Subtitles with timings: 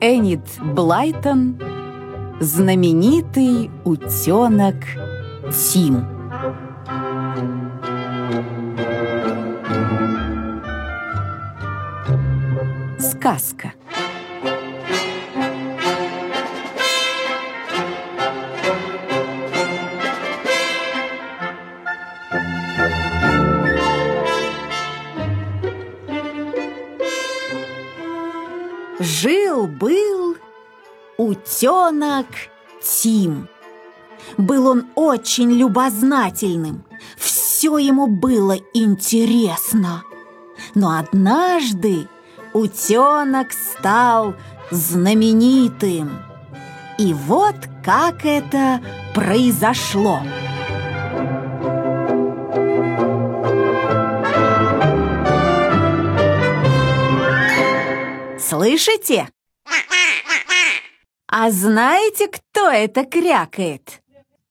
[0.00, 1.58] Энит Блайтон
[2.38, 4.76] Знаменитый утенок
[5.50, 6.06] Тим.
[13.00, 13.72] Сказка
[29.02, 30.36] Жил-был
[31.16, 32.28] утенок
[32.80, 33.48] Тим.
[34.38, 36.84] Был он очень любознательным,
[37.16, 40.04] все ему было интересно.
[40.76, 42.06] Но однажды
[42.52, 44.36] утенок стал
[44.70, 46.22] знаменитым.
[46.96, 48.80] И вот как это
[49.16, 50.20] произошло.
[58.52, 59.30] Слышите?
[61.26, 64.02] А знаете, кто это крякает?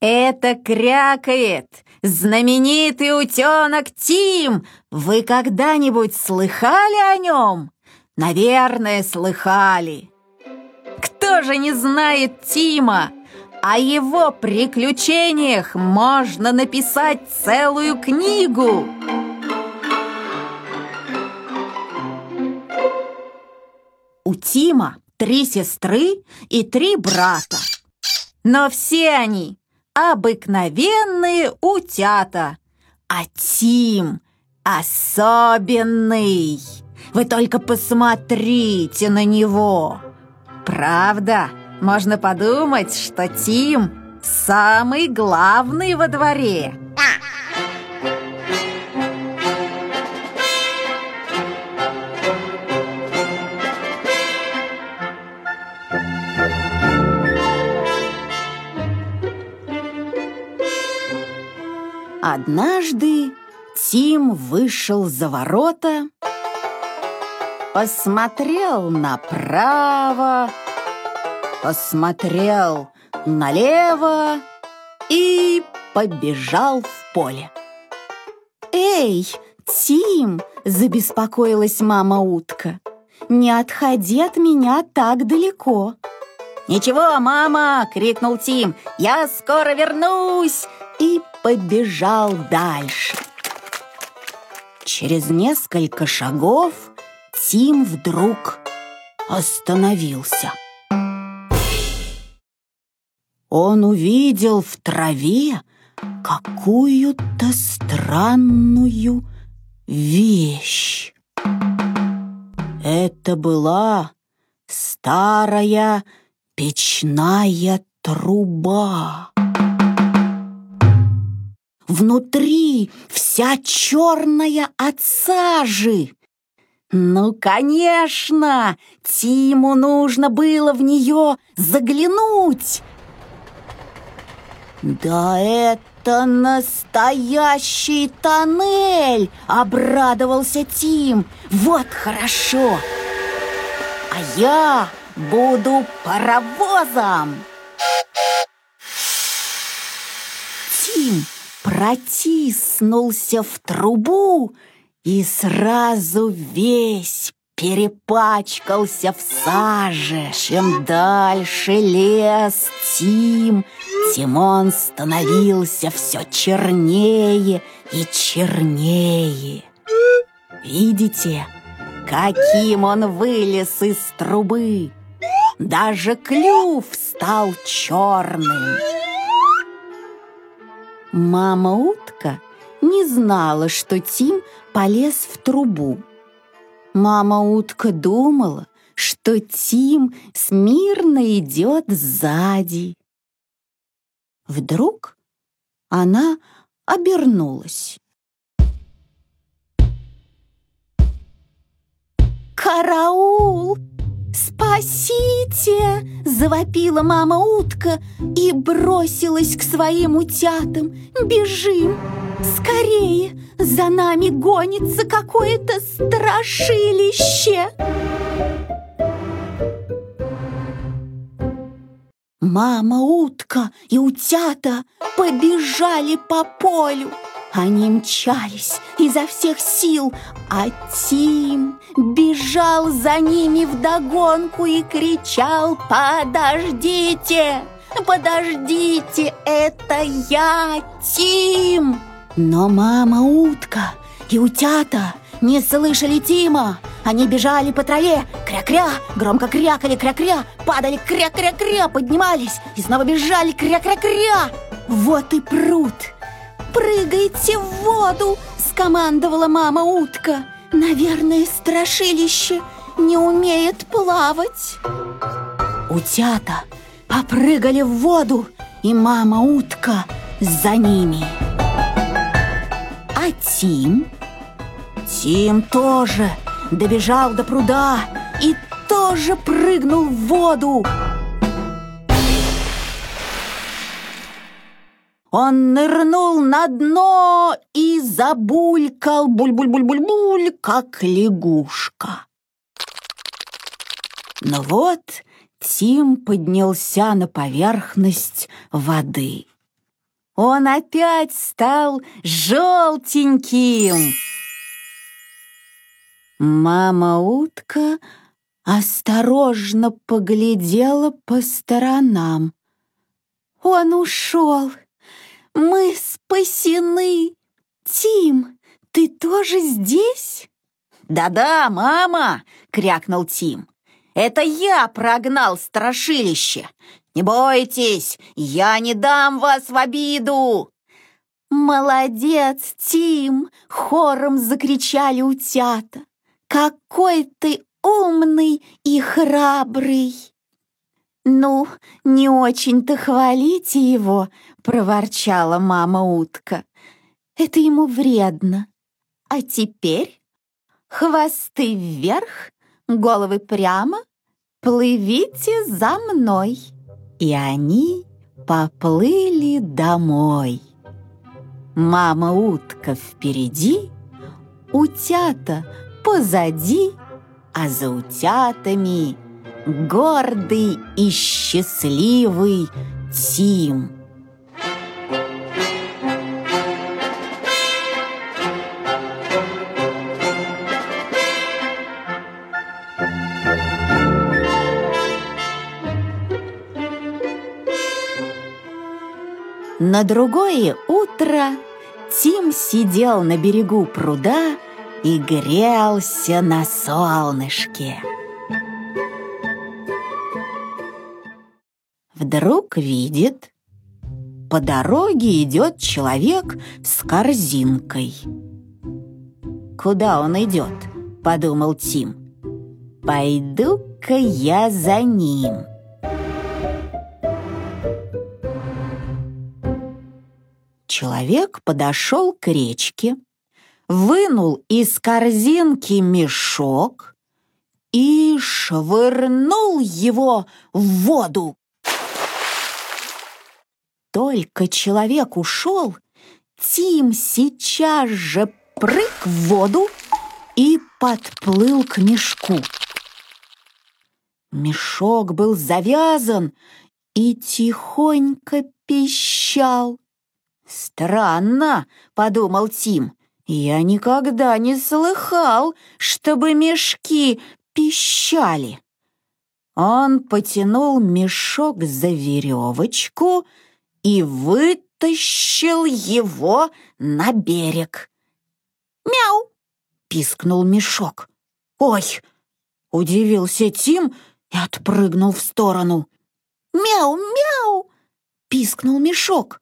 [0.00, 1.66] Это крякает
[2.04, 4.64] знаменитый утенок Тим.
[4.92, 7.72] Вы когда-нибудь слыхали о нем?
[8.16, 10.10] Наверное, слыхали.
[11.02, 13.10] Кто же не знает Тима?
[13.62, 18.86] О его приключениях можно написать целую книгу.
[24.28, 27.56] У Тима три сестры и три брата.
[28.44, 29.56] Но все они
[29.94, 32.58] обыкновенные утята,
[33.08, 34.20] а Тим
[34.64, 36.60] особенный.
[37.14, 39.98] Вы только посмотрите на него.
[40.66, 41.48] Правда,
[41.80, 46.78] можно подумать, что Тим самый главный во дворе.
[62.30, 63.32] Однажды
[63.74, 66.08] Тим вышел за ворота,
[67.72, 70.50] посмотрел направо,
[71.62, 72.90] посмотрел
[73.24, 74.40] налево
[75.08, 75.62] и
[75.94, 77.50] побежал в поле.
[78.72, 79.26] «Эй,
[79.64, 82.78] Тим!»– забеспокоилась мама-утка.
[83.30, 85.94] «Не отходи от меня так далеко!»
[86.68, 88.74] «Ничего, мама!»– крикнул Тим.
[88.98, 90.66] «Я скоро вернусь!»
[90.98, 93.16] И побежал дальше.
[94.84, 96.72] Через несколько шагов
[97.50, 98.58] Тим вдруг
[99.28, 100.52] остановился.
[103.48, 105.62] Он увидел в траве
[106.22, 109.24] какую-то странную
[109.86, 111.14] вещь.
[112.84, 114.12] Это была
[114.66, 116.04] старая
[116.54, 119.30] печная труба.
[121.98, 126.10] Внутри вся черная от сажи.
[126.92, 132.82] Ну, конечно, Тиму нужно было в нее заглянуть.
[134.82, 141.24] Да это настоящий тоннель, обрадовался Тим.
[141.50, 142.78] Вот хорошо.
[144.12, 147.34] А я буду паровозом.
[150.84, 151.26] Тим
[151.68, 154.54] протиснулся в трубу
[155.04, 160.30] и сразу весь перепачкался в саже.
[160.32, 163.64] Чем дальше лес Тим,
[164.36, 167.60] он становился все чернее
[167.92, 169.64] и чернее.
[170.64, 171.46] Видите,
[172.08, 174.90] каким он вылез из трубы?
[175.58, 178.78] Даже клюв стал черным.
[181.18, 182.40] Мама-утка
[182.80, 184.40] не знала, что Тим
[184.72, 186.00] полез в трубу.
[186.94, 192.94] Мама-утка думала, что Тим смирно идет сзади.
[194.46, 195.18] Вдруг
[195.88, 196.38] она
[196.86, 197.98] обернулась.
[202.54, 203.76] «Караул!»
[204.46, 207.98] «Спасите!»– завопила мама-утка
[208.36, 210.94] и бросилась к своим утятам.
[211.24, 211.98] «Бежим!
[212.56, 213.36] Скорее!
[213.58, 217.70] За нами гонится какое-то страшилище!»
[222.40, 224.84] Мама-утка и утята
[225.16, 227.10] побежали по полю.
[227.58, 230.12] Они мчались изо всех сил,
[230.48, 237.62] а Тим бежал за ними вдогонку и кричал «Подождите!
[238.06, 239.34] Подождите!
[239.44, 242.00] Это я, Тим!»
[242.36, 243.92] Но мама утка
[244.30, 246.78] и утята не слышали Тима.
[247.04, 254.52] Они бежали по траве, кря-кря, громко крякали кря-кря, падали кря-кря-кря, поднимались и снова бежали кря-кря-кря.
[254.86, 255.94] Вот и пруд.
[256.72, 260.44] «Прыгайте в воду!»– скомандовала мама утка.
[260.72, 262.60] «Наверное, страшилище
[262.98, 264.76] не умеет плавать».
[265.90, 266.64] Утята
[267.06, 268.46] попрыгали в воду,
[268.82, 270.04] и мама утка
[270.40, 271.24] за ними.
[273.16, 274.06] А Тим?
[275.08, 276.30] Тим тоже
[276.70, 278.00] добежал до пруда
[278.42, 278.54] и
[278.88, 280.84] тоже прыгнул в воду.
[285.30, 292.26] Он нырнул на дно и забулькал буль-буль-буль-буль-буль, как лягушка.
[294.40, 295.22] Но вот
[295.58, 299.46] Тим поднялся на поверхность воды.
[300.34, 303.96] Он опять стал желтеньким.
[306.38, 307.98] Мама-утка
[308.62, 312.54] осторожно поглядела по сторонам.
[313.62, 314.70] Он ушел.
[315.58, 317.34] Мы спасены.
[317.84, 318.60] Тим,
[318.92, 320.48] ты тоже здесь?
[321.08, 323.68] Да-да, мама, крякнул Тим.
[324.14, 326.68] Это я прогнал страшилище.
[327.16, 330.70] Не бойтесь, я не дам вас в обиду.
[331.50, 336.02] «Молодец, Тим!»— хором закричали утята.
[336.46, 340.14] «Какой ты умный и храбрый!»
[341.30, 341.68] «Ну,
[342.04, 344.28] не очень-то хвалите его»,—
[344.62, 346.64] проворчала мама-утка.
[347.36, 348.66] «Это ему вредно.
[349.28, 350.22] А теперь
[350.88, 352.50] хвосты вверх,
[352.88, 353.98] головы прямо,
[354.62, 356.58] плывите за мной».
[357.18, 358.06] И они
[358.46, 360.62] поплыли домой.
[361.76, 363.90] Мама-утка впереди,
[364.72, 365.66] утята
[366.02, 366.92] позади,
[367.52, 369.27] а за утятами
[369.66, 372.68] гордый и счастливый
[373.12, 373.98] Тим.
[389.80, 391.52] На другое утро
[392.10, 394.56] Тим сидел на берегу пруда
[395.04, 398.02] и грелся на солнышке.
[402.18, 403.52] Вдруг видит,
[404.50, 408.12] по дороге идет человек с корзинкой.
[409.80, 410.74] «Куда он идет?»–
[411.22, 412.16] подумал Тим.
[413.04, 415.64] «Пойду-ка я за ним».
[420.88, 423.16] Человек подошел к речке,
[423.88, 427.14] вынул из корзинки мешок
[427.92, 431.54] и швырнул его в воду.
[434.18, 435.96] Только человек ушел,
[436.60, 439.86] Тим сейчас же прыг в воду
[440.56, 442.56] и подплыл к мешку.
[444.50, 446.52] Мешок был завязан
[447.14, 450.00] и тихонько пищал.
[450.66, 453.12] «Странно»,— подумал Тим,—
[453.46, 457.40] «я никогда не слыхал, чтобы мешки
[457.72, 458.80] пищали».
[459.76, 463.46] Он потянул мешок за веревочку
[464.02, 468.10] и вытащил его на берег.
[469.04, 469.50] «Мяу!»—
[470.08, 471.28] пискнул мешок.
[471.78, 472.20] «Ой!»—
[472.90, 474.14] удивился Тим
[474.50, 476.08] и отпрыгнул в сторону.
[476.72, 477.16] «Мяу!
[477.16, 477.90] Мяу!»—
[478.48, 479.60] пискнул мешок.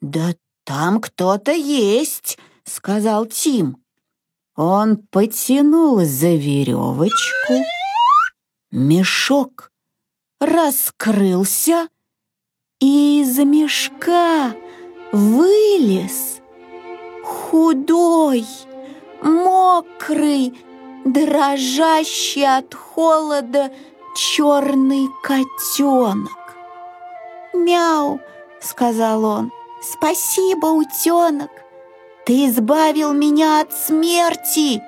[0.00, 3.82] «Да там кто-то есть»,— сказал Тим.
[4.56, 7.54] Он потянул за веревочку.
[8.70, 9.72] Мешок
[10.38, 11.88] раскрылся,
[12.80, 14.54] и из мешка
[15.12, 16.40] вылез
[17.22, 18.46] худой,
[19.22, 20.54] мокрый,
[21.04, 23.70] дрожащий от холода
[24.16, 26.56] черный котенок.
[27.52, 28.20] «Мяу!»—
[28.60, 29.52] сказал он.
[29.82, 31.50] «Спасибо, утенок!
[32.26, 34.82] Ты избавил меня от смерти!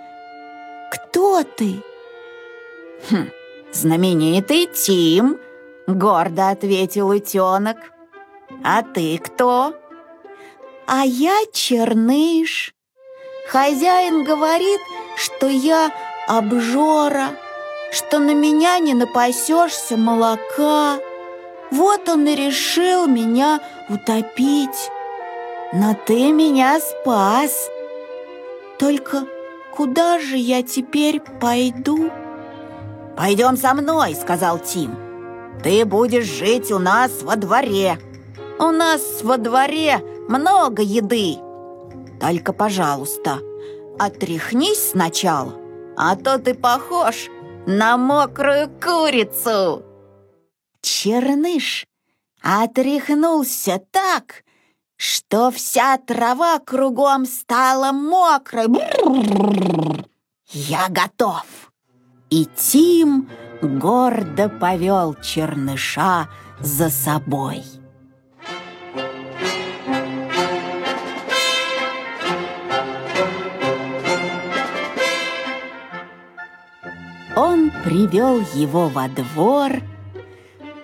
[0.92, 1.82] Кто ты?»
[3.11, 3.28] «Хм,
[3.72, 5.38] знаменитый Тим!»—
[5.86, 7.76] гордо ответил утенок.
[8.64, 9.74] «А ты кто?»
[10.86, 12.74] а я черныш.
[13.48, 14.80] Хозяин говорит,
[15.16, 15.90] что я
[16.28, 17.30] обжора,
[17.90, 20.98] что на меня не напасешься молока.
[21.70, 24.90] Вот он и решил меня утопить.
[25.72, 27.70] Но ты меня спас.
[28.78, 29.24] Только
[29.74, 32.10] куда же я теперь пойду?
[33.16, 35.01] «Пойдем со мной»,— сказал Тим.
[35.62, 37.99] «Ты будешь жить у нас во дворе.
[38.59, 41.37] У нас во дворе много еды.
[42.21, 43.38] Только, пожалуйста,
[43.99, 45.54] отряхнись сначала,
[45.97, 47.28] а то ты похож
[47.66, 49.85] на мокрую курицу».
[50.81, 51.87] Черныш
[52.42, 54.45] отряхнулся так,
[54.97, 58.66] что вся трава кругом стала мокрой.
[60.52, 61.45] Я готов.
[62.31, 63.28] И Тим
[63.62, 66.28] гордо повел черныша
[66.61, 67.62] за собой.
[77.35, 79.73] Он привел его во двор.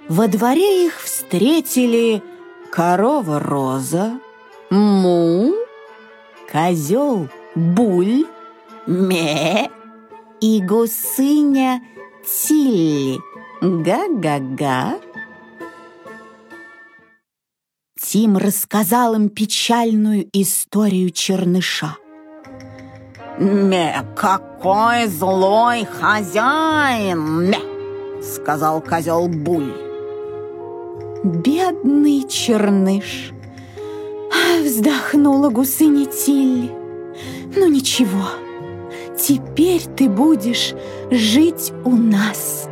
[0.08, 2.22] Во дворе их встретили
[2.72, 4.18] корова Роза,
[4.70, 5.52] Му,
[6.50, 8.24] козел Буль,
[8.86, 9.70] Ме
[10.40, 11.82] и гусыня
[12.28, 13.20] Тилли.
[13.62, 14.98] Га-га-га.
[17.98, 21.96] Тим рассказал им печальную историю черныша.
[23.38, 27.48] «Ме, какой злой хозяин!
[27.50, 27.60] Ме!»—
[28.22, 29.72] сказал козел Буль.
[31.24, 33.32] «Бедный черныш!»
[34.62, 36.70] Вздохнула гусыня Тилли.
[37.56, 38.28] «Ну ничего,
[39.18, 40.74] теперь ты будешь
[41.10, 42.68] жить у нас».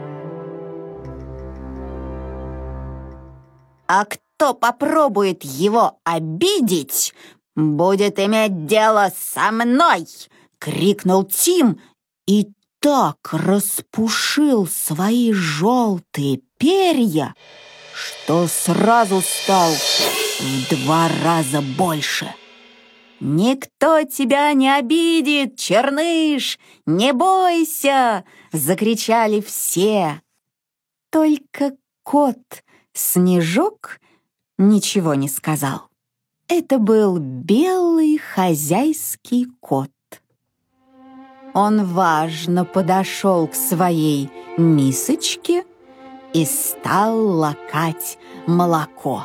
[3.89, 7.15] «А кто попробует его обидеть,
[7.55, 10.07] будет иметь дело со мной!»—
[10.59, 11.81] крикнул Тим
[12.27, 12.49] и
[12.81, 17.35] так распушил свои желтые перья,
[17.95, 22.33] что сразу стал в два раза больше.
[23.21, 26.59] «Никто тебя не обидит, черныш!
[26.85, 30.21] Не бойся!»— закричали все.
[31.11, 32.37] Только кот
[32.97, 34.01] Снежок
[34.57, 35.89] ничего не сказал.
[36.49, 39.91] Это был белый хозяйский кот.
[41.53, 45.67] Он важно подошел к своей мисочке
[46.33, 49.25] и стал лакать молоко.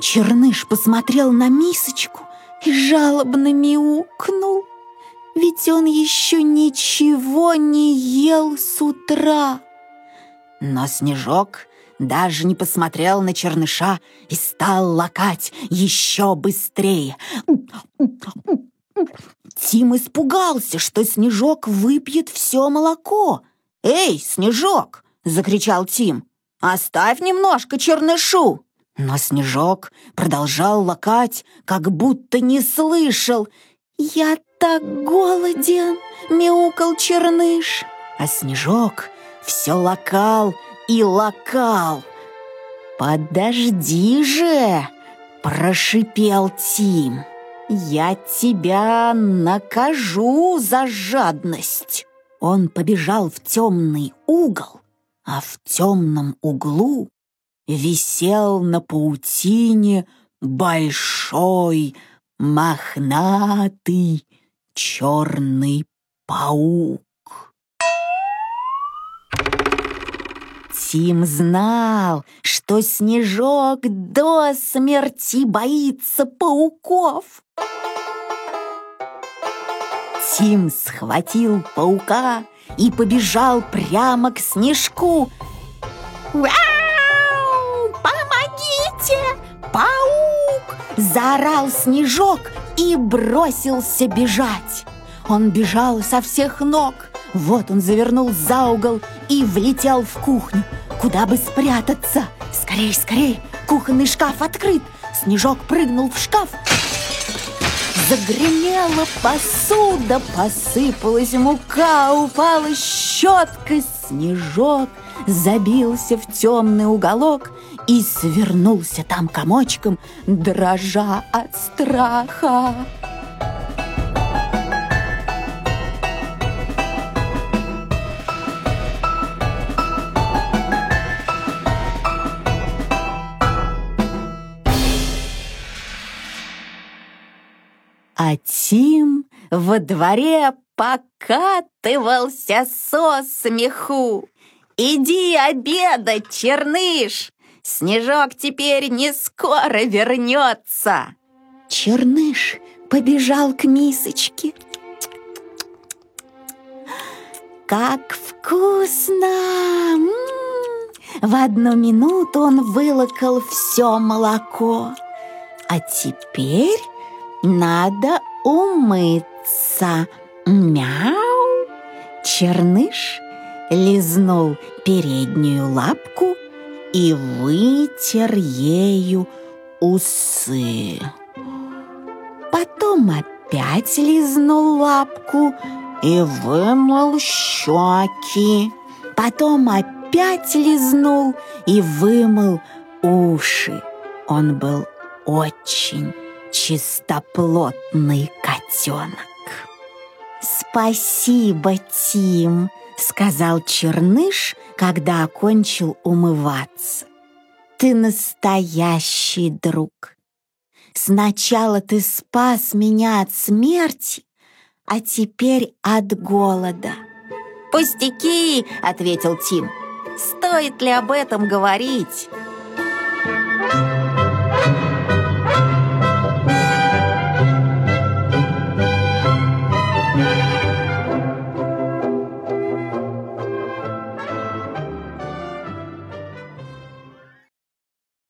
[0.00, 2.20] Черныш посмотрел на мисочку
[2.64, 4.64] и жалобно мяукнул,
[5.34, 9.60] ведь он еще ничего не ел с утра.
[10.60, 11.66] Но Снежок
[11.98, 17.16] даже не посмотрел на черныша и стал лакать еще быстрее.
[19.54, 23.42] Тим испугался, что Снежок выпьет все молоко.
[23.82, 26.24] «Эй, Снежок!»— закричал Тим.
[26.60, 28.64] «Оставь немножко чернышу!»
[28.96, 33.48] Но Снежок продолжал лакать, как будто не слышал.
[33.96, 35.96] «Я так голоден!»—
[36.30, 37.84] мяукал черныш.
[38.18, 39.08] А Снежок
[39.42, 40.54] все лакал
[40.88, 42.02] и лакал.
[42.98, 44.86] «Подожди же!»—
[45.42, 47.24] прошипел Тим.
[47.68, 52.06] «Я тебя накажу за жадность!»
[52.40, 54.80] Он побежал в темный угол,
[55.24, 57.08] а в темном углу
[57.76, 60.06] висел на паутине
[60.40, 61.94] большой
[62.38, 64.24] мохнатый
[64.74, 65.86] черный
[66.26, 67.02] паук.
[70.72, 77.42] Тим знал, что Снежок до смерти боится пауков.
[80.36, 82.44] Тим схватил паука
[82.78, 85.30] и побежал прямо к Снежку.
[86.32, 86.69] «Вау!
[89.72, 92.40] Паук!» Заорал Снежок
[92.76, 94.84] и бросился бежать.
[95.28, 96.94] Он бежал со всех ног.
[97.34, 100.64] Вот он завернул за угол и влетел в кухню.
[101.00, 102.24] Куда бы спрятаться?
[102.52, 103.40] Скорей, скорей!
[103.66, 104.82] Кухонный шкаф открыт!
[105.14, 106.48] Снежок прыгнул в шкаф.
[108.08, 114.88] Загремела посуда, посыпалась мука, упала щетка снежок
[115.26, 117.52] забился в темный уголок
[117.86, 122.74] и свернулся там комочком, дрожа от страха.
[138.16, 144.28] А Тим во дворе покатывался со смеху.
[144.76, 147.32] «Иди обедать, черныш!
[147.62, 151.14] Снежок теперь не скоро вернется!»
[151.68, 154.54] Черныш побежал к мисочке.
[157.66, 159.26] Как вкусно!
[159.94, 161.28] М -м -м.
[161.28, 164.94] В одну минуту он вылокал все молоко.
[165.68, 166.80] А теперь
[167.42, 170.08] надо умыться.
[170.46, 171.66] Мяу!
[172.24, 173.20] Черныш
[173.70, 176.34] лизнул переднюю лапку
[176.92, 179.26] и вытер ею
[179.80, 180.98] усы.
[182.52, 185.54] Потом опять лизнул лапку
[186.02, 188.72] и вымыл щеки.
[189.16, 191.34] Потом опять лизнул
[191.66, 192.60] и вымыл
[193.02, 193.82] уши.
[194.26, 194.86] Он был
[195.26, 196.12] очень
[196.52, 199.18] чистоплотный котенок.
[200.40, 207.06] «Спасибо, Тим!»— сказал Черныш, когда окончил умываться.
[207.76, 210.16] «Ты настоящий друг.
[210.94, 214.24] Сначала ты спас меня от смерти,
[214.86, 216.92] а теперь от голода».
[217.72, 219.70] «Пустяки!»— ответил Тим.
[220.18, 222.28] «Стоит ли об этом говорить?